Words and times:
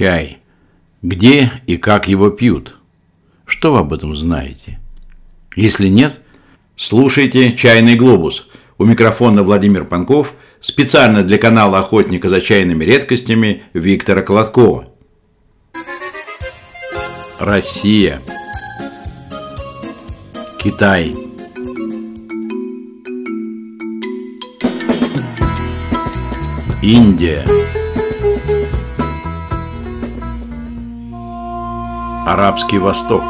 Чай. 0.00 0.38
Где 1.02 1.52
и 1.66 1.76
как 1.76 2.08
его 2.08 2.30
пьют? 2.30 2.76
Что 3.44 3.74
вы 3.74 3.80
об 3.80 3.92
этом 3.92 4.16
знаете? 4.16 4.80
Если 5.56 5.88
нет, 5.88 6.22
слушайте 6.74 7.52
«Чайный 7.52 7.96
глобус». 7.96 8.48
У 8.78 8.86
микрофона 8.86 9.42
Владимир 9.42 9.84
Панков, 9.84 10.32
специально 10.58 11.22
для 11.22 11.36
канала 11.36 11.80
«Охотника 11.80 12.30
за 12.30 12.40
чайными 12.40 12.82
редкостями» 12.82 13.64
Виктора 13.74 14.22
Колоткова. 14.22 14.88
Россия. 17.38 18.22
Китай. 20.58 21.14
Индия. 26.80 27.59
Арабский 32.32 32.78
Восток. 32.78 33.24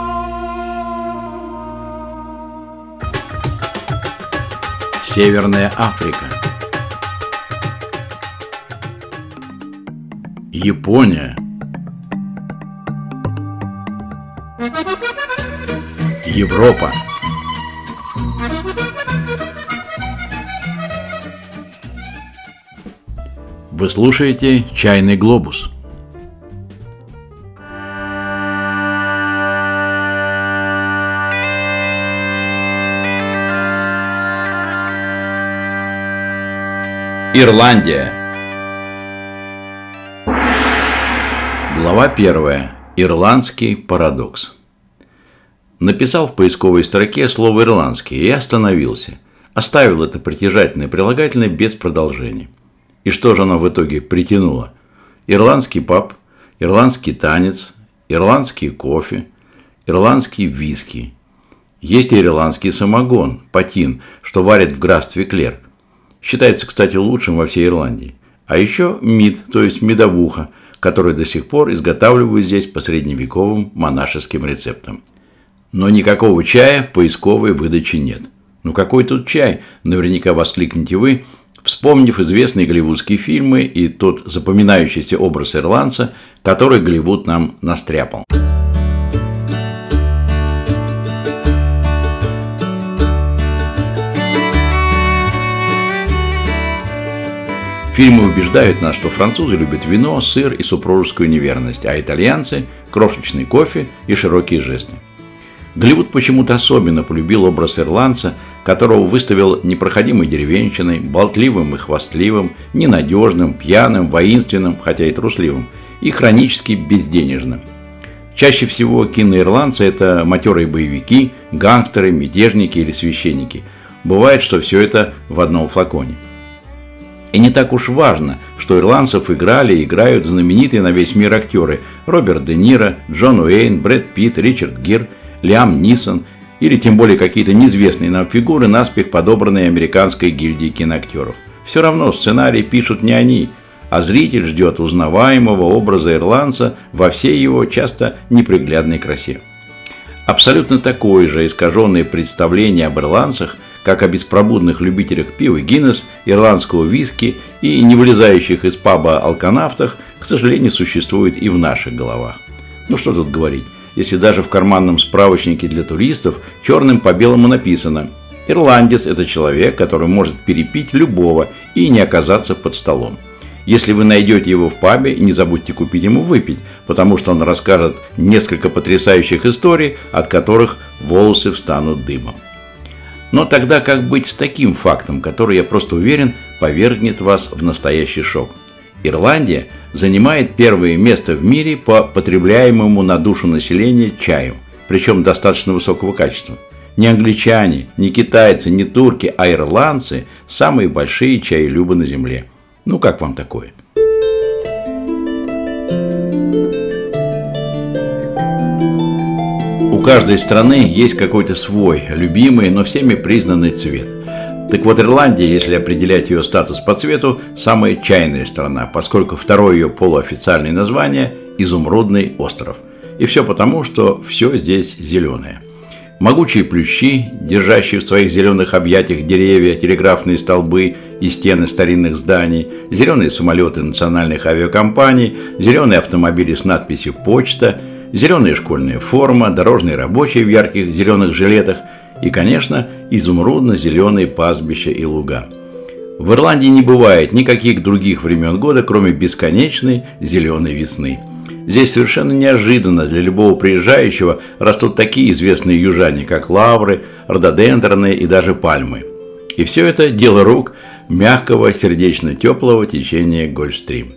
Северная 5.02 5.72
Африка. 5.74 6.26
Япония. 10.52 11.34
Европа. 16.26 16.90
Вы 23.70 23.88
слушаете 23.88 24.64
«Чайный 24.74 25.16
глобус». 25.16 25.70
Ирландия. 37.32 38.12
Глава 41.76 42.08
первая. 42.08 42.76
Ирландский 42.96 43.76
парадокс. 43.76 44.54
Написал 45.78 46.26
в 46.26 46.34
поисковой 46.34 46.82
строке 46.82 47.28
слово 47.28 47.62
«ирландский» 47.62 48.16
и 48.16 48.30
остановился. 48.30 49.20
Оставил 49.54 50.02
это 50.02 50.18
притяжательное 50.18 50.88
прилагательное 50.88 51.46
без 51.46 51.74
продолжения. 51.74 52.48
И 53.04 53.10
что 53.10 53.36
же 53.36 53.42
оно 53.42 53.58
в 53.58 53.68
итоге 53.68 54.00
притянуло? 54.00 54.72
Ирландский 55.28 55.78
паб, 55.78 56.14
ирландский 56.58 57.12
танец, 57.12 57.74
ирландский 58.08 58.70
кофе, 58.70 59.28
ирландский 59.86 60.46
виски. 60.46 61.14
Есть 61.80 62.10
и 62.10 62.20
ирландский 62.20 62.72
самогон, 62.72 63.42
патин, 63.52 64.02
что 64.20 64.42
варят 64.42 64.72
в 64.72 64.80
графстве 64.80 65.24
Клер. 65.24 65.60
Считается, 66.22 66.66
кстати, 66.66 66.96
лучшим 66.96 67.36
во 67.36 67.46
всей 67.46 67.66
Ирландии. 67.66 68.14
А 68.46 68.56
еще 68.56 68.98
мид, 69.00 69.44
то 69.52 69.62
есть 69.62 69.80
медовуха, 69.80 70.48
который 70.80 71.14
до 71.14 71.24
сих 71.24 71.48
пор 71.48 71.72
изготавливают 71.72 72.44
здесь 72.44 72.66
по 72.66 72.80
средневековым 72.80 73.70
монашеским 73.74 74.44
рецептам. 74.44 75.02
Но 75.72 75.88
никакого 75.88 76.42
чая 76.42 76.82
в 76.82 76.90
поисковой 76.92 77.52
выдаче 77.52 77.98
нет. 77.98 78.22
Ну 78.64 78.72
какой 78.72 79.04
тут 79.04 79.26
чай? 79.28 79.60
Наверняка 79.84 80.34
воскликнете 80.34 80.96
вы, 80.96 81.24
вспомнив 81.62 82.18
известные 82.18 82.66
голливудские 82.66 83.18
фильмы 83.18 83.62
и 83.62 83.88
тот 83.88 84.22
запоминающийся 84.26 85.16
образ 85.16 85.54
ирландца, 85.54 86.12
который 86.42 86.80
Голливуд 86.80 87.26
нам 87.26 87.56
настряпал. 87.60 88.24
Фильмы 97.92 98.28
убеждают 98.28 98.80
нас, 98.80 98.94
что 98.94 99.10
французы 99.10 99.56
любят 99.56 99.84
вино, 99.84 100.20
сыр 100.20 100.52
и 100.54 100.62
супружескую 100.62 101.28
неверность, 101.28 101.84
а 101.84 101.98
итальянцы– 102.00 102.66
крошечный 102.90 103.44
кофе 103.44 103.88
и 104.06 104.14
широкие 104.14 104.60
жесты. 104.60 104.94
Голливуд 105.74 106.10
почему-то 106.10 106.54
особенно 106.54 107.02
полюбил 107.02 107.44
образ 107.44 107.78
ирландца, 107.78 108.34
которого 108.64 109.04
выставил 109.06 109.60
непроходимой 109.64 110.28
деревенщиной, 110.28 111.00
болтливым 111.00 111.74
и 111.74 111.78
хвастливым, 111.78 112.52
ненадежным, 112.74 113.54
пьяным, 113.54 114.08
воинственным, 114.08 114.78
хотя 114.80 115.06
и 115.06 115.10
трусливым, 115.10 115.68
и 116.00 116.10
хронически 116.12 116.72
безденежным. 116.72 117.60
Чаще 118.36 118.66
всего 118.66 119.04
киноирландцы– 119.04 119.84
это 119.86 120.22
матерые 120.24 120.68
боевики, 120.68 121.32
гангстеры, 121.52 122.12
мятежники 122.12 122.78
или 122.78 122.92
священники. 122.92 123.62
Бывает, 124.04 124.42
что 124.42 124.60
все 124.60 124.80
это 124.80 125.12
в 125.28 125.40
одном 125.40 125.68
флаконе. 125.68 126.16
И 127.32 127.38
не 127.38 127.50
так 127.50 127.72
уж 127.72 127.88
важно, 127.88 128.38
что 128.58 128.78
ирландцев 128.78 129.30
играли 129.30 129.74
и 129.74 129.84
играют 129.84 130.24
знаменитые 130.24 130.82
на 130.82 130.90
весь 130.90 131.14
мир 131.14 131.32
актеры 131.32 131.80
Роберт 132.06 132.44
Де 132.44 132.56
Ниро, 132.56 132.96
Джон 133.10 133.40
Уэйн, 133.40 133.80
Брэд 133.80 134.14
Питт, 134.14 134.38
Ричард 134.38 134.78
Гир– 134.78 135.06
Лиам 135.42 135.80
Нисон 135.82 136.24
или 136.60 136.76
тем 136.76 136.96
более 136.96 137.16
какие-то 137.16 137.54
неизвестные 137.54 138.10
нам 138.10 138.28
фигуры, 138.28 138.68
наспех 138.68 139.10
подобранные 139.10 139.68
американской 139.68 140.30
гильдией 140.30 140.70
киноактеров. 140.70 141.34
Все 141.64 141.80
равно 141.80 142.12
сценарий 142.12 142.62
пишут 142.62 143.02
не 143.02 143.12
они, 143.12 143.48
а 143.88 144.02
зритель 144.02 144.44
ждет 144.44 144.78
узнаваемого 144.78 145.62
образа 145.62 146.14
ирландца 146.14 146.76
во 146.92 147.10
всей 147.10 147.38
его 147.38 147.64
часто 147.64 148.16
неприглядной 148.28 148.98
красе. 148.98 149.40
Абсолютно 150.26 150.78
такое 150.78 151.26
же 151.26 151.46
искаженное 151.46 152.04
представление 152.04 152.86
об 152.86 152.98
ирландцах, 152.98 153.56
как 153.82 154.02
о 154.02 154.08
беспробудных 154.08 154.80
любителях 154.80 155.32
пива 155.32 155.60
Гиннес, 155.60 156.06
ирландского 156.24 156.84
виски 156.84 157.36
и 157.62 157.80
не 157.82 157.96
вылезающих 157.96 158.64
из 158.64 158.76
паба 158.76 159.18
алканавтах, 159.18 159.96
к 160.18 160.24
сожалению, 160.24 160.70
существует 160.70 161.40
и 161.40 161.48
в 161.48 161.58
наших 161.58 161.94
головах. 161.94 162.36
Ну 162.88 162.96
что 162.96 163.12
тут 163.12 163.30
говорить, 163.30 163.64
если 163.96 164.16
даже 164.16 164.42
в 164.42 164.48
карманном 164.48 164.98
справочнике 164.98 165.68
для 165.68 165.82
туристов 165.82 166.40
черным 166.62 167.00
по 167.00 167.12
белому 167.12 167.48
написано 167.48 168.10
«Ирландец– 168.48 169.06
это 169.06 169.24
человек, 169.24 169.76
который 169.76 170.08
может 170.08 170.34
перепить 170.34 170.92
любого 170.92 171.48
и 171.74 171.88
не 171.88 172.00
оказаться 172.00 172.54
под 172.54 172.74
столом». 172.74 173.18
Если 173.66 173.92
вы 173.92 174.04
найдете 174.04 174.50
его 174.50 174.68
в 174.68 174.74
пабе, 174.74 175.14
не 175.14 175.32
забудьте 175.32 175.72
купить 175.72 176.02
ему 176.02 176.22
выпить, 176.22 176.58
потому 176.86 177.18
что 177.18 177.30
он 177.30 177.42
расскажет 177.42 178.00
несколько 178.16 178.70
потрясающих 178.70 179.44
историй, 179.44 179.96
от 180.12 180.28
которых 180.28 180.78
волосы 181.00 181.52
встанут 181.52 182.04
дыбом. 182.04 182.34
Но 183.32 183.44
тогда 183.44 183.80
как 183.80 184.08
быть 184.08 184.26
с 184.26 184.34
таким 184.34 184.74
фактом, 184.74 185.20
который, 185.20 185.56
я 185.56 185.64
просто 185.64 185.96
уверен, 185.96 186.34
повергнет 186.58 187.20
вас 187.20 187.50
в 187.52 187.62
настоящий 187.62 188.22
шок? 188.22 188.50
Ирландия 189.02 189.68
занимает 189.92 190.54
первое 190.54 190.96
место 190.96 191.34
в 191.34 191.44
мире 191.44 191.76
по 191.76 192.02
потребляемому 192.02 193.02
на 193.02 193.18
душу 193.18 193.46
населения 193.46 194.12
чаю, 194.18 194.56
причем 194.88 195.22
достаточно 195.22 195.72
высокого 195.72 196.12
качества. 196.12 196.58
Не 196.96 197.06
англичане, 197.06 197.86
не 197.96 198.10
китайцы, 198.10 198.68
не 198.68 198.84
турки, 198.84 199.32
а 199.36 199.50
ирландцы– 199.50 200.26
самые 200.48 200.88
большие 200.88 201.40
чаелюбы 201.40 201.94
на 201.94 202.04
земле. 202.04 202.46
Ну 202.84 202.98
как 202.98 203.20
вам 203.20 203.34
такое? 203.34 203.72
У 210.00 210.02
каждой 210.02 210.38
страны 210.38 210.90
есть 210.90 211.14
какой-то 211.14 211.54
свой, 211.54 212.04
любимый, 212.08 212.70
но 212.70 212.84
всеми 212.84 213.16
признанный 213.16 213.70
цвет. 213.70 214.06
Так 214.70 214.82
вот, 214.86 214.98
Ирландия, 214.98 215.46
если 215.46 215.74
определять 215.74 216.30
ее 216.30 216.42
статус 216.42 216.80
по 216.80 216.94
цвету, 216.94 217.38
самая 217.54 217.96
чайная 217.96 218.46
страна, 218.46 218.86
поскольку 218.86 219.36
второе 219.36 219.74
ее 219.74 219.90
полуофициальное 219.90 220.72
название– 220.72 221.34
Изумрудный 221.58 222.32
остров. 222.38 222.78
И 223.18 223.26
все 223.26 223.44
потому, 223.44 223.84
что 223.84 224.22
все 224.26 224.56
здесь 224.56 224.96
зеленое. 224.96 225.60
Могучие 226.18 226.64
плющи, 226.64 227.26
держащие 227.42 228.00
в 228.00 228.04
своих 228.04 228.30
зеленых 228.30 228.72
объятиях 228.72 229.26
деревья, 229.26 229.76
телеграфные 229.76 230.38
столбы 230.38 230.96
и 231.20 231.28
стены 231.28 231.66
старинных 231.66 232.16
зданий, 232.16 232.66
зеленые 232.90 233.30
самолеты 233.30 233.82
национальных 233.82 234.46
авиакомпаний, 234.46 235.36
зеленые 235.58 235.98
автомобили 235.98 236.54
с 236.54 236.64
надписью 236.64 237.12
«Почта», 237.12 237.78
зеленая 238.12 238.54
школьная 238.54 238.98
форма, 238.98 239.50
дорожные 239.50 239.96
рабочие 239.96 240.44
в 240.44 240.48
ярких 240.48 240.94
зеленых 240.94 241.34
жилетах– 241.34 241.78
и, 242.22 242.30
конечно, 242.30 242.86
изумрудно-зеленые 243.10 244.26
пастбища 244.26 244.90
и 244.90 245.04
луга. 245.04 245.48
В 246.18 246.32
Ирландии 246.32 246.66
не 246.66 246.82
бывает 246.82 247.32
никаких 247.32 247.82
других 247.82 248.22
времен 248.22 248.60
года, 248.60 248.82
кроме 248.82 249.12
бесконечной 249.12 250.04
зеленой 250.20 250.74
весны. 250.74 251.20
Здесь 251.66 251.92
совершенно 251.92 252.32
неожиданно 252.32 253.06
для 253.06 253.20
любого 253.20 253.54
приезжающего 253.54 254.40
растут 254.58 254.96
такие 254.96 255.30
известные 255.30 255.80
южане, 255.80 256.24
как 256.24 256.50
лавры, 256.50 257.02
рододендроны 257.26 258.12
и 258.12 258.26
даже 258.26 258.54
пальмы. 258.54 259.04
И 259.56 259.64
все 259.64 259.86
это 259.86 260.10
дело 260.10 260.44
рук 260.44 260.74
мягкого, 261.08 261.72
сердечно-теплого 261.72 262.86
течения 262.86 263.50
Гольфстрим. 263.50 264.14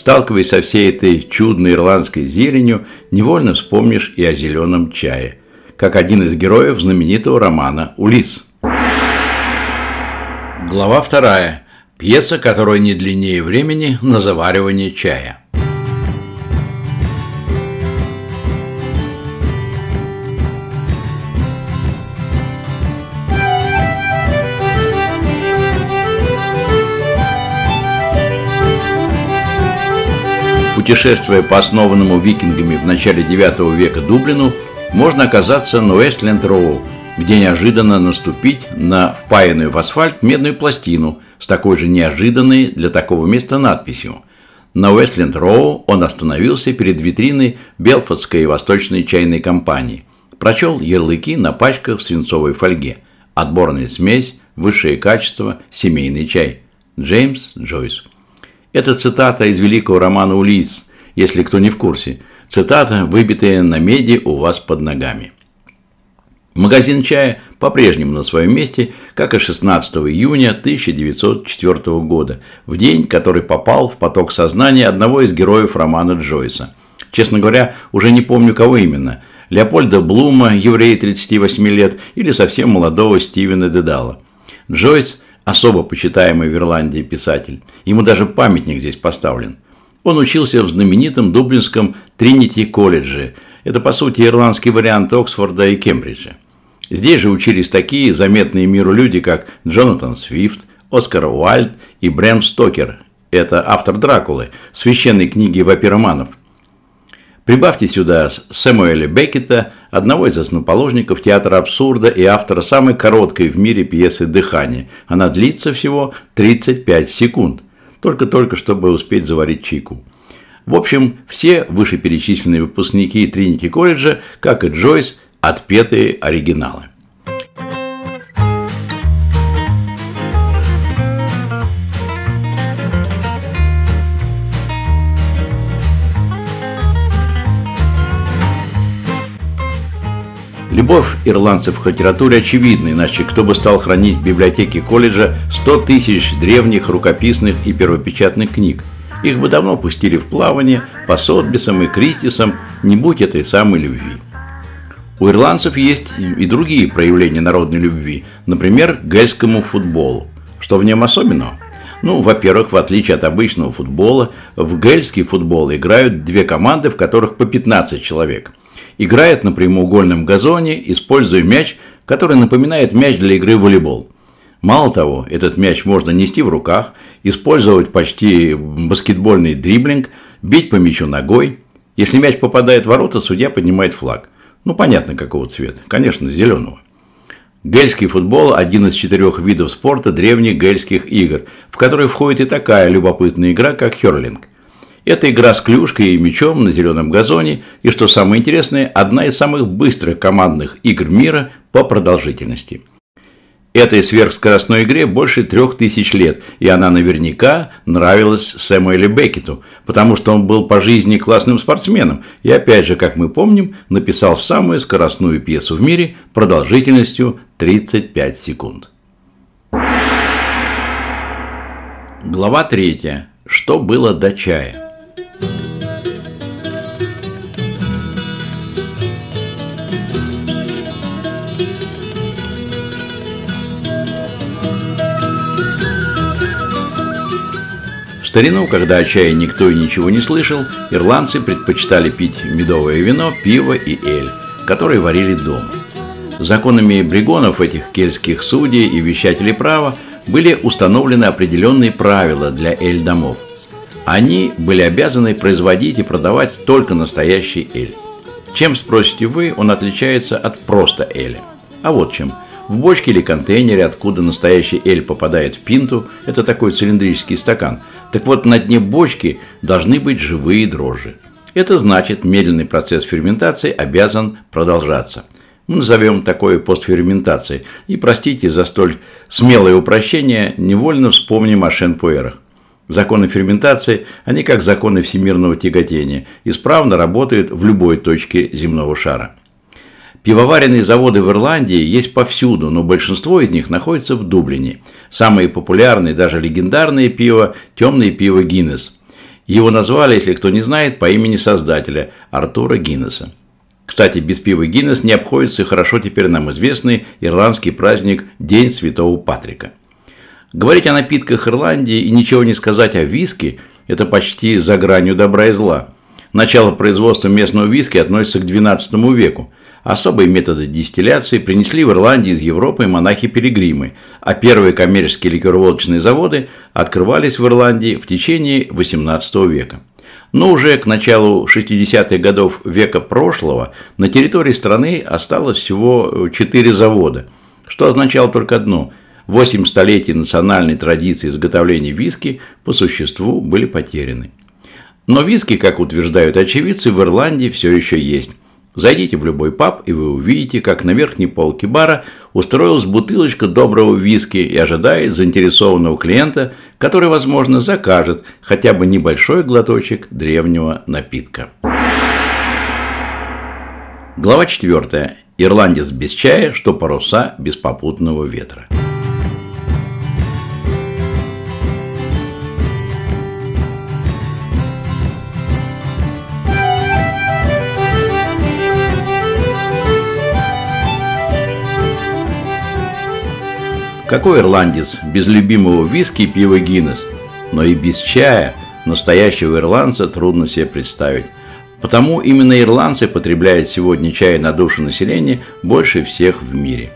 Сталкиваясь 0.00 0.48
со 0.48 0.62
всей 0.62 0.88
этой 0.88 1.20
чудной 1.20 1.72
ирландской 1.72 2.24
зеленью, 2.24 2.86
невольно 3.10 3.52
вспомнишь 3.52 4.14
и 4.16 4.24
о 4.24 4.32
зеленом 4.32 4.92
чае, 4.92 5.36
как 5.76 5.94
один 5.94 6.22
из 6.22 6.36
героев 6.36 6.80
знаменитого 6.80 7.38
романа 7.38 7.92
«Улисс». 7.98 8.46
Глава 10.70 11.02
вторая. 11.02 11.66
Пьеса, 11.98 12.38
которая 12.38 12.78
не 12.78 12.94
длиннее 12.94 13.42
времени 13.42 13.98
на 14.00 14.20
заваривание 14.20 14.90
чая. 14.90 15.39
Путешествуя 30.90 31.40
по 31.44 31.56
основанному 31.56 32.18
викингами 32.18 32.76
в 32.76 32.84
начале 32.84 33.22
IX 33.22 33.76
века 33.76 34.00
Дублину, 34.00 34.52
можно 34.92 35.22
оказаться 35.22 35.80
на 35.80 35.94
Уэстленд-Роу, 35.94 36.82
где 37.16 37.38
неожиданно 37.38 38.00
наступить 38.00 38.66
на 38.74 39.12
впаянную 39.12 39.70
в 39.70 39.78
асфальт 39.78 40.24
медную 40.24 40.56
пластину 40.56 41.20
с 41.38 41.46
такой 41.46 41.76
же 41.76 41.86
неожиданной 41.86 42.72
для 42.72 42.90
такого 42.90 43.28
места 43.28 43.58
надписью. 43.58 44.22
На 44.74 44.90
Уэстленд-Роу 44.90 45.84
он 45.86 46.02
остановился 46.02 46.72
перед 46.72 47.00
витриной 47.00 47.58
Белфордской 47.78 48.46
восточной 48.46 49.04
чайной 49.04 49.38
компании. 49.38 50.04
Прочел 50.40 50.80
ярлыки 50.80 51.36
на 51.36 51.52
пачках 51.52 52.00
в 52.00 52.02
свинцовой 52.02 52.52
фольге. 52.52 52.98
Отборная 53.34 53.86
смесь, 53.86 54.40
высшее 54.56 54.96
качество, 54.96 55.60
семейный 55.70 56.26
чай. 56.26 56.62
Джеймс 56.98 57.52
Джойс. 57.56 58.02
Это 58.72 58.94
цитата 58.94 59.46
из 59.46 59.58
великого 59.58 59.98
романа 59.98 60.36
«Улисс», 60.36 60.88
если 61.16 61.42
кто 61.42 61.58
не 61.58 61.70
в 61.70 61.76
курсе. 61.76 62.20
Цитата, 62.48 63.04
выбитая 63.04 63.62
на 63.62 63.78
меди 63.78 64.20
у 64.24 64.36
вас 64.36 64.58
под 64.58 64.80
ногами. 64.80 65.32
Магазин 66.54 67.02
чая 67.02 67.40
по-прежнему 67.58 68.12
на 68.12 68.22
своем 68.22 68.54
месте, 68.54 68.92
как 69.14 69.34
и 69.34 69.38
16 69.38 69.96
июня 69.96 70.50
1904 70.50 72.00
года, 72.00 72.40
в 72.66 72.76
день, 72.76 73.06
который 73.06 73.42
попал 73.42 73.88
в 73.88 73.96
поток 73.96 74.32
сознания 74.32 74.86
одного 74.86 75.22
из 75.22 75.32
героев 75.32 75.76
романа 75.76 76.12
Джойса. 76.12 76.74
Честно 77.12 77.38
говоря, 77.38 77.74
уже 77.92 78.10
не 78.10 78.22
помню, 78.22 78.54
кого 78.54 78.76
именно– 78.76 79.22
Леопольда 79.50 80.00
Блума, 80.00 80.54
еврея 80.54 80.96
38 80.96 81.66
лет, 81.68 81.98
или 82.14 82.30
совсем 82.30 82.70
молодого 82.70 83.18
Стивена 83.18 83.68
Дедала. 83.68 84.20
Джойс 84.70 85.22
особо 85.44 85.82
почитаемый 85.82 86.48
в 86.48 86.54
Ирландии 86.54 87.02
писатель. 87.02 87.62
Ему 87.84 88.02
даже 88.02 88.26
памятник 88.26 88.80
здесь 88.80 88.96
поставлен. 88.96 89.58
Он 90.02 90.16
учился 90.16 90.62
в 90.62 90.68
знаменитом 90.68 91.32
Дублинском 91.32 91.96
Тринити 92.16 92.64
колледже. 92.64 93.34
Это, 93.64 93.80
по 93.80 93.92
сути, 93.92 94.22
ирландский 94.22 94.70
вариант 94.70 95.12
Оксфорда 95.12 95.66
и 95.68 95.76
Кембриджа. 95.76 96.36
Здесь 96.88 97.20
же 97.20 97.30
учились 97.30 97.68
такие 97.68 98.12
заметные 98.14 98.66
миру 98.66 98.92
люди, 98.92 99.20
как 99.20 99.46
Джонатан 99.66 100.16
Свифт, 100.16 100.66
Оскар 100.90 101.26
Уайльд 101.26 101.72
и 102.00 102.08
Брэм 102.08 102.42
Стокер. 102.42 103.00
Это 103.30 103.62
автор 103.64 103.96
«Дракулы», 103.96 104.48
священной 104.72 105.28
книги 105.28 105.60
вампироманов. 105.60 106.30
Прибавьте 107.44 107.86
сюда 107.86 108.28
Сэмуэля 108.28 109.06
Беккета, 109.06 109.72
одного 109.90 110.26
из 110.26 110.38
основоположников 110.38 111.20
театра 111.20 111.56
абсурда 111.56 112.08
и 112.08 112.24
автора 112.24 112.60
самой 112.60 112.94
короткой 112.94 113.48
в 113.48 113.58
мире 113.58 113.84
пьесы 113.84 114.26
«Дыхание». 114.26 114.88
Она 115.06 115.28
длится 115.28 115.72
всего 115.72 116.14
35 116.34 117.08
секунд, 117.08 117.62
только-только 118.00 118.56
чтобы 118.56 118.90
успеть 118.92 119.24
заварить 119.24 119.64
чайку. 119.64 120.02
В 120.66 120.74
общем, 120.74 121.18
все 121.26 121.64
вышеперечисленные 121.68 122.62
выпускники 122.62 123.26
Тринити 123.26 123.68
колледжа, 123.68 124.20
как 124.40 124.62
и 124.64 124.68
Джойс, 124.68 125.18
отпетые 125.40 126.16
оригиналы. 126.20 126.84
Любовь 140.80 141.18
ирландцев 141.26 141.78
к 141.78 141.86
литературе 141.86 142.38
очевидна, 142.38 142.92
иначе 142.92 143.24
кто 143.24 143.44
бы 143.44 143.54
стал 143.54 143.78
хранить 143.78 144.16
в 144.16 144.24
библиотеке 144.24 144.80
колледжа 144.80 145.36
100 145.52 145.82
тысяч 145.82 146.32
древних 146.40 146.88
рукописных 146.88 147.54
и 147.66 147.74
первопечатных 147.74 148.50
книг. 148.50 148.82
Их 149.22 149.38
бы 149.38 149.50
давно 149.50 149.76
пустили 149.76 150.16
в 150.16 150.24
плавание 150.24 150.80
по 151.06 151.18
Сотбисам 151.18 151.82
и 151.82 151.86
Кристисам, 151.86 152.54
не 152.82 152.96
будь 152.96 153.20
этой 153.20 153.44
самой 153.44 153.80
любви. 153.80 154.22
У 155.18 155.28
ирландцев 155.28 155.76
есть 155.76 156.14
и 156.18 156.46
другие 156.46 156.90
проявления 156.90 157.42
народной 157.42 157.78
любви, 157.78 158.24
например, 158.46 158.96
к 158.96 159.04
гельскому 159.04 159.60
футболу. 159.60 160.28
Что 160.60 160.78
в 160.78 160.84
нем 160.84 161.02
особенного? 161.02 161.58
Ну, 162.00 162.22
во-первых, 162.22 162.72
в 162.72 162.76
отличие 162.76 163.16
от 163.16 163.24
обычного 163.24 163.70
футбола, 163.70 164.30
в 164.56 164.80
гельский 164.80 165.24
футбол 165.24 165.70
играют 165.70 166.24
две 166.24 166.44
команды, 166.44 166.88
в 166.88 166.96
которых 166.96 167.36
по 167.36 167.44
15 167.44 168.02
человек– 168.02 168.52
играет 169.00 169.44
на 169.44 169.52
прямоугольном 169.52 170.26
газоне, 170.26 170.78
используя 170.92 171.42
мяч, 171.42 171.78
который 172.04 172.36
напоминает 172.36 172.92
мяч 172.92 173.16
для 173.16 173.36
игры 173.36 173.56
в 173.56 173.62
волейбол. 173.62 174.10
Мало 174.60 174.92
того, 174.92 175.26
этот 175.30 175.56
мяч 175.56 175.86
можно 175.86 176.10
нести 176.10 176.42
в 176.42 176.50
руках, 176.50 176.92
использовать 177.22 177.92
почти 177.92 178.52
баскетбольный 178.52 179.54
дриблинг, 179.54 180.10
бить 180.42 180.68
по 180.68 180.76
мячу 180.76 181.06
ногой. 181.06 181.60
Если 181.96 182.18
мяч 182.18 182.38
попадает 182.40 182.84
в 182.84 182.90
ворота, 182.90 183.20
судья 183.20 183.48
поднимает 183.48 183.94
флаг. 183.94 184.28
Ну, 184.66 184.74
понятно, 184.74 185.16
какого 185.16 185.46
цвета. 185.46 185.80
Конечно, 185.88 186.28
зеленого. 186.28 186.78
Гельский 187.64 188.06
футбол– 188.06 188.52
один 188.54 188.86
из 188.86 188.92
четырех 188.92 189.38
видов 189.38 189.70
спорта 189.70 190.12
древних 190.12 190.58
гельских 190.58 191.10
игр, 191.10 191.44
в 191.70 191.78
который 191.78 192.06
входит 192.06 192.40
и 192.40 192.44
такая 192.44 192.90
любопытная 192.90 193.52
игра, 193.52 193.72
как 193.72 193.94
херлинг. 193.94 194.49
Это 195.10 195.28
игра 195.28 195.52
с 195.54 195.60
клюшкой 195.60 196.10
и 196.10 196.18
мячом 196.18 196.62
на 196.62 196.70
зеленом 196.70 197.10
газоне, 197.10 197.64
и, 197.82 197.90
что 197.90 198.06
самое 198.06 198.38
интересное, 198.38 198.86
одна 198.86 199.26
из 199.26 199.36
самых 199.36 199.66
быстрых 199.66 200.20
командных 200.20 200.76
игр 200.84 201.08
мира 201.08 201.50
по 201.72 201.82
продолжительности. 201.82 202.82
Этой 203.72 204.04
сверхскоростной 204.04 204.84
игре 204.84 205.06
больше 205.06 205.42
трех 205.42 205.76
тысяч 205.76 206.14
лет, 206.14 206.44
и 206.60 206.68
она 206.68 206.90
наверняка 206.90 207.72
нравилась 207.86 208.54
Сэмуэлю 208.56 209.08
Беккету, 209.08 209.64
потому 209.84 210.14
что 210.14 210.32
он 210.32 210.46
был 210.46 210.68
по 210.68 210.80
жизни 210.80 211.18
классным 211.18 211.58
спортсменом 211.58 212.22
и, 212.44 212.52
опять 212.52 212.86
же, 212.86 212.94
как 212.94 213.16
мы 213.16 213.30
помним, 213.30 213.74
написал 213.88 214.36
самую 214.36 214.78
скоростную 214.78 215.40
пьесу 215.40 215.74
в 215.74 215.82
мире 215.82 216.14
продолжительностью 216.32 217.40
35 217.58 218.36
секунд. 218.36 218.90
Глава 222.22 222.62
3. 222.62 223.24
Что 223.44 223.80
было 223.80 224.14
до 224.14 224.30
чая? 224.30 224.89
Старину, 238.30 238.68
когда 238.68 238.98
о 238.98 239.04
чае 239.04 239.34
никто 239.34 239.68
и 239.68 239.74
ничего 239.74 240.08
не 240.08 240.20
слышал, 240.20 240.60
ирландцы 240.92 241.40
предпочитали 241.40 242.10
пить 242.10 242.44
медовое 242.44 242.98
вино, 242.98 243.32
пиво 243.42 243.72
и 243.72 243.98
эль, 244.06 244.30
которые 244.68 245.00
варили 245.00 245.34
дома. 245.34 245.64
Законами 246.38 247.02
бригонов 247.02 247.60
этих 247.60 247.90
кельтских 247.92 248.44
судей 248.44 248.86
и 248.86 249.00
вещателей 249.00 249.52
права 249.52 249.98
были 250.28 250.56
установлены 250.62 251.24
определенные 251.24 251.90
правила 251.90 252.52
для 252.52 252.72
эль-домов. 252.72 253.36
Они 254.04 254.52
были 254.58 254.82
обязаны 254.82 255.34
производить 255.34 255.98
и 255.98 256.02
продавать 256.02 256.64
только 256.66 256.94
настоящий 256.94 257.68
эль. 257.74 257.94
Чем, 258.54 258.74
спросите 258.74 259.26
вы, 259.26 259.54
он 259.56 259.70
отличается 259.70 260.36
от 260.36 260.58
просто 260.58 261.08
эля? 261.14 261.40
А 261.82 261.92
вот 261.92 262.12
чем– 262.12 262.32
в 262.70 262.76
бочке 262.76 263.10
или 263.10 263.20
контейнере, 263.20 263.84
откуда 263.84 264.22
настоящий 264.22 264.80
эль 264.84 265.02
попадает 265.02 265.56
в 265.56 265.58
пинту, 265.58 266.06
это 266.24 266.44
такой 266.44 266.70
цилиндрический 266.70 267.36
стакан. 267.36 267.80
Так 268.12 268.26
вот, 268.26 268.46
на 268.46 268.60
дне 268.60 268.78
бочки 268.78 269.40
должны 269.60 269.98
быть 269.98 270.20
живые 270.20 270.68
дрожжи. 270.68 271.16
Это 271.54 271.80
значит, 271.80 272.22
медленный 272.22 272.64
процесс 272.64 273.02
ферментации 273.02 273.72
обязан 273.72 274.38
продолжаться. 274.52 275.26
Мы 275.66 275.78
назовем 275.78 276.22
такое 276.22 276.60
постферментацией. 276.60 277.64
И 277.88 277.96
простите 277.96 278.48
за 278.48 278.64
столь 278.64 278.98
смелое 279.28 279.74
упрощение, 279.74 280.54
невольно 280.56 281.10
вспомним 281.10 281.64
о 281.64 281.72
шенпуэрах. 281.72 282.38
Законы 282.90 283.28
ферментации, 283.28 284.06
они 284.24 284.42
как 284.42 284.62
законы 284.62 285.02
всемирного 285.02 285.54
тяготения, 285.54 286.26
исправно 286.42 286.96
работают 286.96 287.52
в 287.52 287.64
любой 287.64 287.98
точке 287.98 288.50
земного 288.52 288.96
шара. 288.96 289.36
Пивоваренные 290.24 290.84
заводы 290.84 291.22
в 291.22 291.30
Ирландии 291.30 291.80
есть 291.80 292.12
повсюду, 292.14 292.68
но 292.68 292.82
большинство 292.82 293.40
из 293.40 293.50
них 293.50 293.70
находится 293.70 294.16
в 294.16 294.24
Дублине. 294.24 294.80
Самые 295.08 295.48
популярные, 295.48 296.14
даже 296.14 296.40
легендарные 296.40 297.10
пиво– 297.10 297.54
темное 297.76 298.10
пиво 298.10 298.42
Гиннес. 298.42 298.98
Его 299.46 299.70
назвали, 299.70 300.14
если 300.14 300.34
кто 300.34 300.50
не 300.50 300.60
знает, 300.60 300.98
по 300.98 301.08
имени 301.08 301.36
создателя 301.36 302.10
Артура 302.32 302.76
Гиннесса. 302.76 303.32
Кстати, 303.86 304.18
без 304.18 304.40
пива 304.40 304.66
Гиннес 304.66 305.04
не 305.04 305.12
обходится 305.12 305.64
хорошо 305.64 306.00
теперь 306.00 306.26
нам 306.26 306.50
известный 306.50 307.06
ирландский 307.20 307.70
праздник 307.70 308.24
День 308.40 308.68
Святого 308.68 309.16
Патрика. 309.16 309.74
Говорить 310.52 310.88
о 310.88 310.92
напитках 310.92 311.46
Ирландии 311.46 312.00
и 312.00 312.10
ничего 312.10 312.42
не 312.42 312.54
сказать 312.54 312.96
о 312.96 313.04
виске– 313.04 313.58
это 313.86 314.04
почти 314.04 314.58
за 314.58 314.76
гранью 314.78 315.14
добра 315.14 315.46
и 315.46 315.52
зла. 315.52 315.90
Начало 316.32 316.72
производства 316.72 317.28
местного 317.28 317.66
виски 317.66 317.98
относится 317.98 318.40
к 318.40 318.44
XII 318.44 319.14
веку. 319.14 319.52
Особые 319.84 320.28
методы 320.28 320.66
дистилляции 320.66 321.38
принесли 321.38 321.84
в 321.84 321.90
Ирландии 321.90 322.32
из 322.32 322.40
Европы 322.40 322.88
монахи-пилигримы, 322.88 323.92
а 324.20 324.34
первые 324.34 324.72
коммерческие 324.72 325.32
ликероводочные 325.34 326.00
заводы 326.00 326.48
открывались 326.72 327.38
в 327.38 327.46
Ирландии 327.46 327.94
в 327.94 328.06
течение 328.08 328.66
XVIII 328.66 329.48
века. 329.48 329.80
Но 330.32 330.50
уже 330.50 330.76
к 330.78 330.86
началу 330.86 331.46
60-х 331.46 332.18
годов 332.18 332.60
века 332.64 333.00
прошлого 333.00 333.72
на 333.96 334.08
территории 334.08 334.52
страны 334.52 335.00
осталось 335.00 335.58
всего 335.58 336.28
4 336.28 336.74
завода, 336.74 337.28
что 337.68 337.86
означало 337.86 338.28
только 338.28 338.56
одно– 338.56 338.92
8 339.30 339.64
столетий 339.64 340.12
национальной 340.12 340.76
традиции 340.76 341.28
изготовления 341.28 341.92
виски 341.92 342.40
по 342.64 342.72
существу 342.72 343.40
были 343.40 343.64
потеряны. 343.64 344.32
Но 345.06 345.22
виски, 345.22 345.56
как 345.56 345.78
утверждают 345.78 346.36
очевидцы, 346.36 346.90
в 346.90 347.00
Ирландии 347.00 347.48
все 347.48 347.70
еще 347.70 348.00
есть. 348.00 348.32
Зайдите 348.74 349.16
в 349.16 349.24
любой 349.24 349.52
паб, 349.52 349.82
и 349.86 349.92
вы 349.92 350.10
увидите, 350.10 350.60
как 350.60 350.82
на 350.82 350.90
верхней 350.90 351.28
полке 351.28 351.68
бара 351.68 352.04
устроилась 352.32 352.86
бутылочка 352.86 353.46
доброго 353.46 353.94
виски 353.94 354.38
и 354.38 354.56
ожидает 354.56 355.14
заинтересованного 355.14 355.96
клиента, 355.96 356.54
который, 356.78 357.08
возможно, 357.08 357.60
закажет 357.60 358.24
хотя 358.40 358.72
бы 358.72 358.84
небольшой 358.84 359.44
глоточек 359.44 360.08
древнего 360.10 360.82
напитка. 360.88 361.50
Глава 364.16 364.46
4. 364.46 365.16
Ирландец 365.38 365.90
без 365.90 366.10
чая, 366.10 366.52
что 366.52 366.74
паруса 366.74 367.36
без 367.38 367.56
попутного 367.56 368.24
ветра. 368.24 368.66
Какой 384.10 384.40
ирландец 384.40 384.98
без 385.04 385.28
любимого 385.28 385.86
виски 385.86 386.22
и 386.22 386.26
пива 386.26 386.58
Гиннес? 386.58 387.04
Но 387.52 387.62
и 387.62 387.76
без 387.76 387.98
чая 387.98 388.56
настоящего 388.84 389.58
ирландца 389.58 390.08
трудно 390.08 390.48
себе 390.48 390.66
представить. 390.66 391.26
Потому 391.80 392.20
именно 392.20 392.60
ирландцы 392.60 393.06
потребляют 393.06 393.68
сегодня 393.68 394.10
чай 394.10 394.40
на 394.40 394.50
душу 394.50 394.82
населения 394.82 395.38
больше 395.62 396.02
всех 396.02 396.42
в 396.42 396.52
мире. 396.52 396.90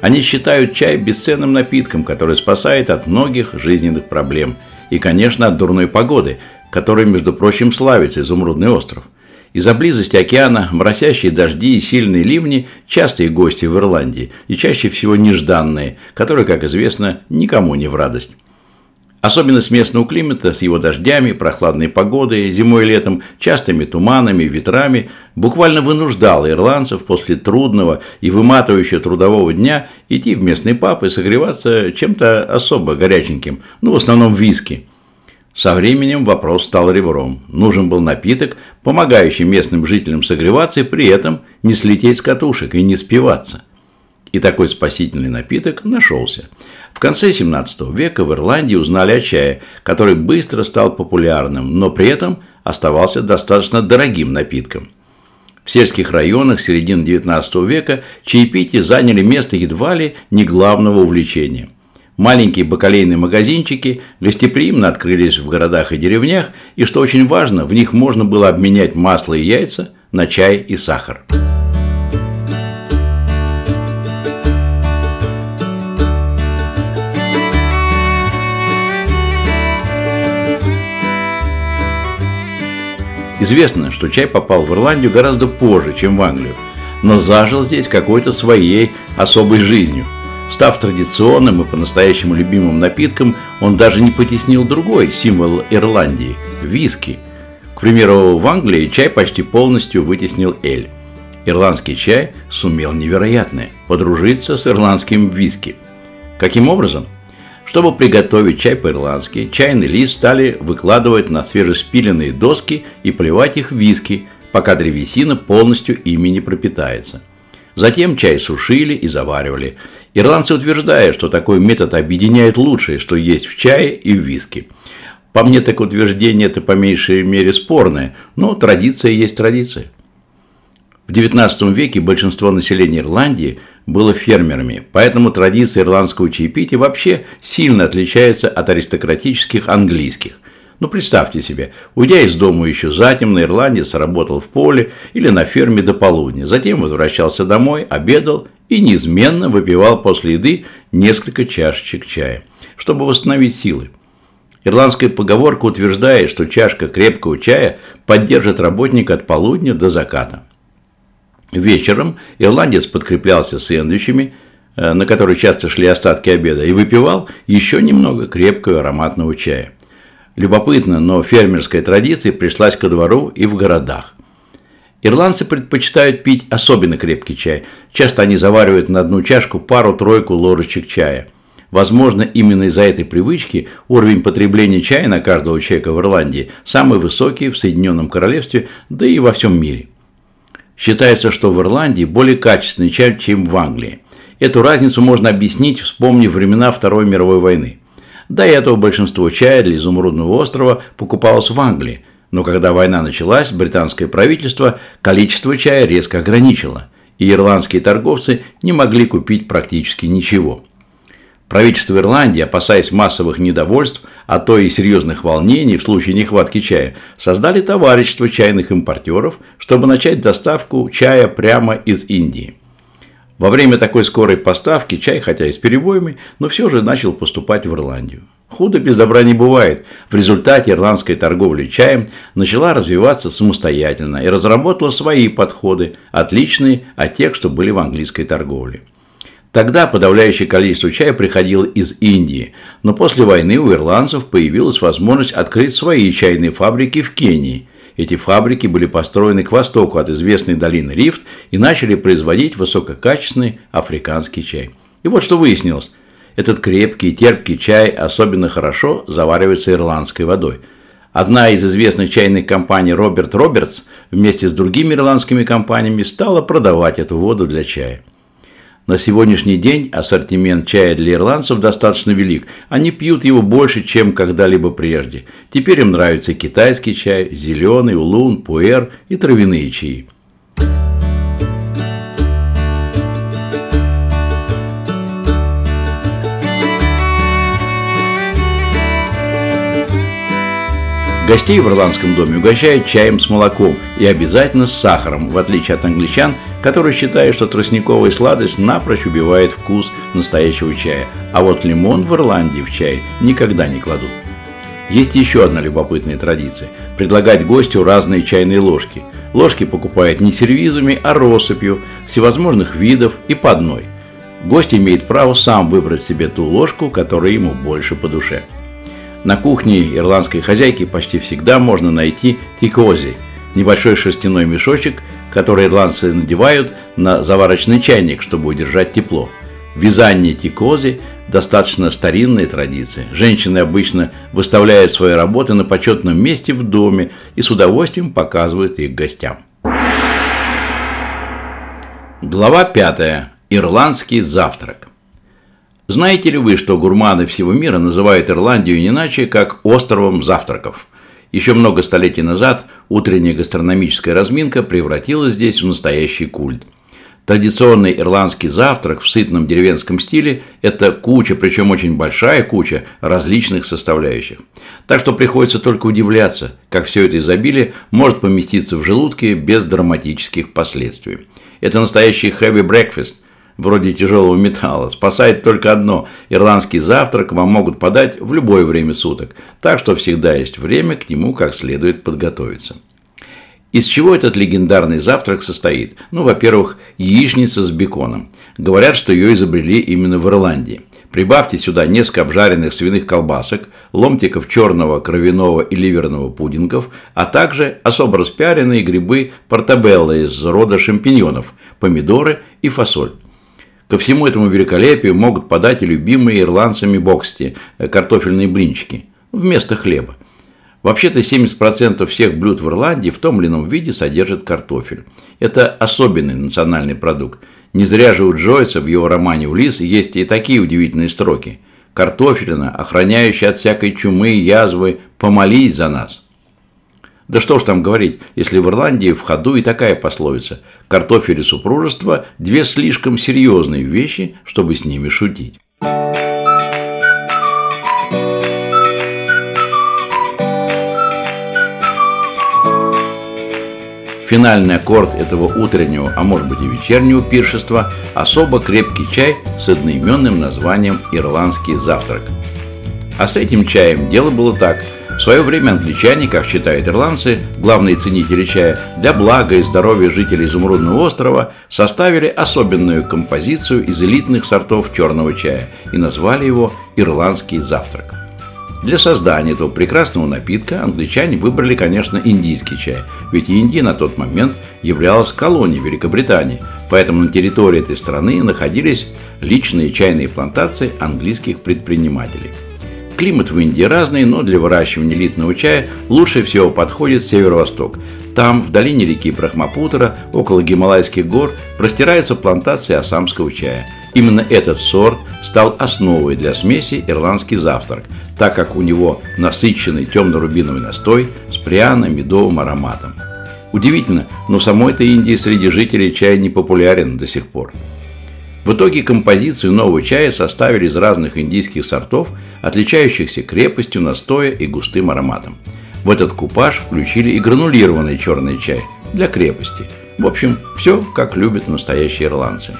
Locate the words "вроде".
373.60-373.92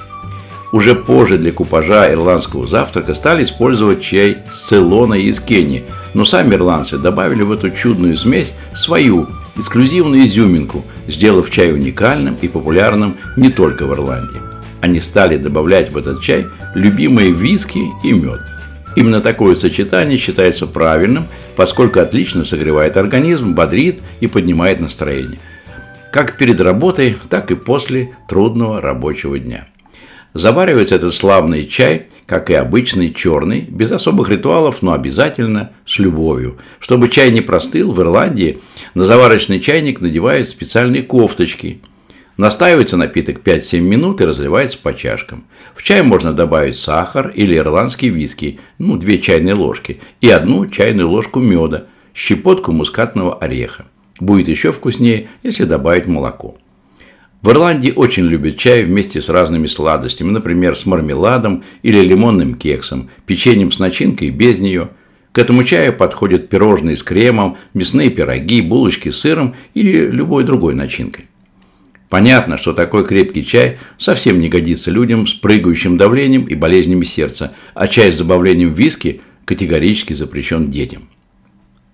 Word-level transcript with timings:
Уже 0.71 0.95
позже 0.95 1.37
для 1.37 1.51
купажа 1.51 2.11
ирландского 2.11 2.65
завтрака 2.65 3.13
стали 3.13 3.43
использовать 3.43 4.01
чай 4.01 4.37
с 4.53 4.67
Цейлона 4.67 5.15
и 5.15 5.25
из 5.25 5.39
Кении, 5.39 5.83
но 6.13 6.23
сами 6.23 6.55
ирландцы 6.55 6.97
добавили 6.97 7.43
в 7.43 7.51
эту 7.51 7.71
чудную 7.71 8.15
смесь 8.15 8.53
свою 8.75 9.27
эксклюзивную 9.57 10.25
изюминку, 10.25 10.85
сделав 11.07 11.49
чай 11.49 11.73
уникальным 11.73 12.37
и 12.41 12.47
популярным 12.47 13.17
не 13.35 13.49
только 13.49 13.85
в 13.85 13.93
Ирландии. 13.93 14.50
Они 14.81 14.99
стали 14.99 15.37
добавлять 15.37 15.91
в 15.91 15.97
этот 15.97 16.21
чай 16.21 16.45
любимые 16.75 17.31
виски 17.31 17.81
и 18.03 18.11
мед. 18.11 18.41
Именно 18.95 19.21
такое 19.21 19.55
сочетание 19.55 20.17
считается 20.17 20.67
правильным, 20.67 21.27
поскольку 21.55 21.99
отлично 21.99 22.43
согревает 22.43 22.97
организм, 22.97 23.53
бодрит 23.53 23.99
и 24.19 24.27
поднимает 24.27 24.81
настроение. 24.81 25.39
Как 26.11 26.37
перед 26.37 26.59
работой, 26.59 27.15
так 27.29 27.51
и 27.51 27.55
после 27.55 28.15
трудного 28.27 28.81
рабочего 28.81 29.39
дня. 29.39 29.67
Заваривается 30.33 30.95
этот 30.95 31.13
славный 31.13 31.65
чай, 31.65 32.07
как 32.25 32.49
и 32.49 32.53
обычный 32.53 33.13
черный, 33.13 33.61
без 33.61 33.91
особых 33.91 34.29
ритуалов, 34.29 34.81
но 34.81 34.93
обязательно 34.93 35.71
с 35.85 35.99
любовью. 35.99 36.57
Чтобы 36.79 37.09
чай 37.09 37.31
не 37.31 37.41
простыл, 37.41 37.91
в 37.91 38.01
Ирландии 38.01 38.59
на 38.93 39.03
заварочный 39.03 39.59
чайник 39.59 39.99
надевают 39.99 40.47
специальные 40.47 41.03
кофточки. 41.03 41.81
Настаивается 42.41 42.97
напиток 42.97 43.43
5-7 43.43 43.81
минут 43.81 44.19
и 44.19 44.25
разливается 44.25 44.79
по 44.79 44.95
чашкам. 44.95 45.43
В 45.75 45.83
чай 45.83 46.01
можно 46.01 46.33
добавить 46.33 46.75
сахар 46.75 47.31
или 47.35 47.55
ирландский 47.55 48.09
виски, 48.09 48.59
ну, 48.79 48.97
2 48.97 49.17
чайные 49.17 49.53
ложки, 49.53 49.99
и 50.21 50.29
одну 50.31 50.65
чайную 50.65 51.07
ложку 51.07 51.39
меда, 51.39 51.85
щепотку 52.15 52.71
мускатного 52.71 53.35
ореха. 53.35 53.85
Будет 54.19 54.47
еще 54.47 54.71
вкуснее, 54.71 55.27
если 55.43 55.65
добавить 55.65 56.07
молоко. 56.07 56.57
В 57.43 57.49
Ирландии 57.51 57.93
очень 57.95 58.25
любят 58.25 58.57
чай 58.57 58.85
вместе 58.85 59.21
с 59.21 59.29
разными 59.29 59.67
сладостями, 59.67 60.31
например, 60.31 60.75
с 60.75 60.87
мармеладом 60.87 61.63
или 61.83 61.99
лимонным 61.99 62.55
кексом, 62.55 63.11
печеньем 63.27 63.71
с 63.71 63.77
начинкой 63.77 64.29
и 64.29 64.31
без 64.31 64.59
нее. 64.59 64.89
К 65.31 65.37
этому 65.37 65.63
чаю 65.63 65.93
подходят 65.93 66.49
пирожные 66.49 66.97
с 66.97 67.03
кремом, 67.03 67.57
мясные 67.75 68.09
пироги, 68.09 68.63
булочки 68.63 69.09
с 69.09 69.19
сыром 69.19 69.53
или 69.75 70.07
любой 70.07 70.43
другой 70.43 70.73
начинкой. 70.73 71.25
Понятно, 72.11 72.57
что 72.57 72.73
такой 72.73 73.05
крепкий 73.05 73.41
чай 73.41 73.77
совсем 73.97 74.41
не 74.41 74.49
годится 74.49 74.91
людям 74.91 75.25
с 75.25 75.33
прыгающим 75.33 75.95
давлением 75.95 76.43
и 76.43 76.55
болезнями 76.55 77.05
сердца, 77.05 77.53
а 77.73 77.87
чай 77.87 78.11
с 78.11 78.17
добавлением 78.17 78.73
виски 78.73 79.21
категорически 79.45 80.11
запрещен 80.11 80.69
детям. 80.69 81.07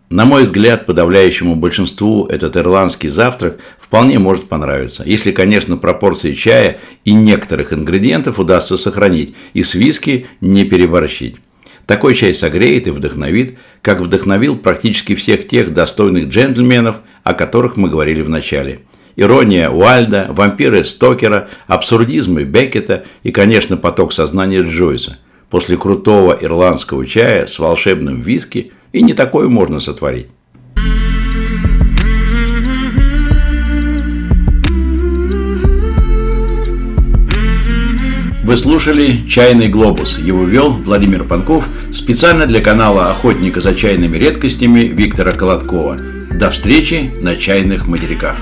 На 0.10 0.26
мой 0.26 0.42
взгляд, 0.42 0.88
подавляющему 0.88 1.56
большинству 1.56 2.26
этот 2.26 2.58
ирландский 2.58 3.10
завтрак 3.10 3.60
вполне 3.78 4.18
может 4.18 4.50
понравиться, 4.50 5.04
если, 5.06 5.32
конечно, 5.32 5.78
пропорции 5.78 6.34
чая 6.34 6.80
и 7.06 7.14
некоторых 7.14 7.72
ингредиентов 7.72 8.40
удастся 8.40 8.76
сохранить 8.76 9.36
и 9.54 9.62
с 9.62 9.76
виски 9.76 10.26
не 10.42 10.66
переборщить. 10.66 11.36
Такой 11.86 12.16
чай 12.16 12.34
согреет 12.34 12.88
и 12.88 12.90
вдохновит, 12.90 13.60
как 13.84 14.02
вдохновил 14.02 14.58
практически 14.58 15.14
всех 15.14 15.48
тех 15.48 15.72
достойных 15.72 16.30
джентльменов, 16.30 17.02
о 17.24 17.36
которых 17.36 17.78
мы 17.78 17.88
говорили 17.88 18.24
в 18.24 18.30
начале. 18.30 18.80
Ирония 19.18 19.70
Уальда, 19.70 20.28
вампиры 20.30 20.86
Стокера, 20.86 21.50
абсурдизмы 21.68 22.46
Беккета 22.46 23.04
и, 23.24 23.32
конечно, 23.32 23.76
поток 23.76 24.14
сознания 24.14 24.62
Джойса. 24.62 25.18
После 25.50 25.76
крутого 25.76 26.38
ирландского 26.40 27.06
чая 27.06 27.48
с 27.48 27.60
волшебным 27.60 28.22
виски– 28.22 28.72
и 28.98 29.02
не 29.02 29.14
такое 29.14 29.48
можно 29.48 29.80
сотворить. 29.80 30.28
Вы 38.44 38.56
слушали 38.56 39.28
«Чайный 39.28 39.68
глобус». 39.68 40.18
Его 40.18 40.46
вел 40.46 40.72
Владимир 40.72 41.26
Панков 41.26 41.68
специально 41.94 42.46
для 42.46 42.62
канала 42.62 43.12
«Охотника 43.12 43.60
за 43.60 43.76
чайными 43.76 44.18
редкостями» 44.18 44.80
Виктора 44.80 45.34
Колодкова. 45.34 45.98
До 46.32 46.50
встречи 46.50 47.12
на 47.22 47.36
чайных 47.36 47.88
материках. 47.88 48.38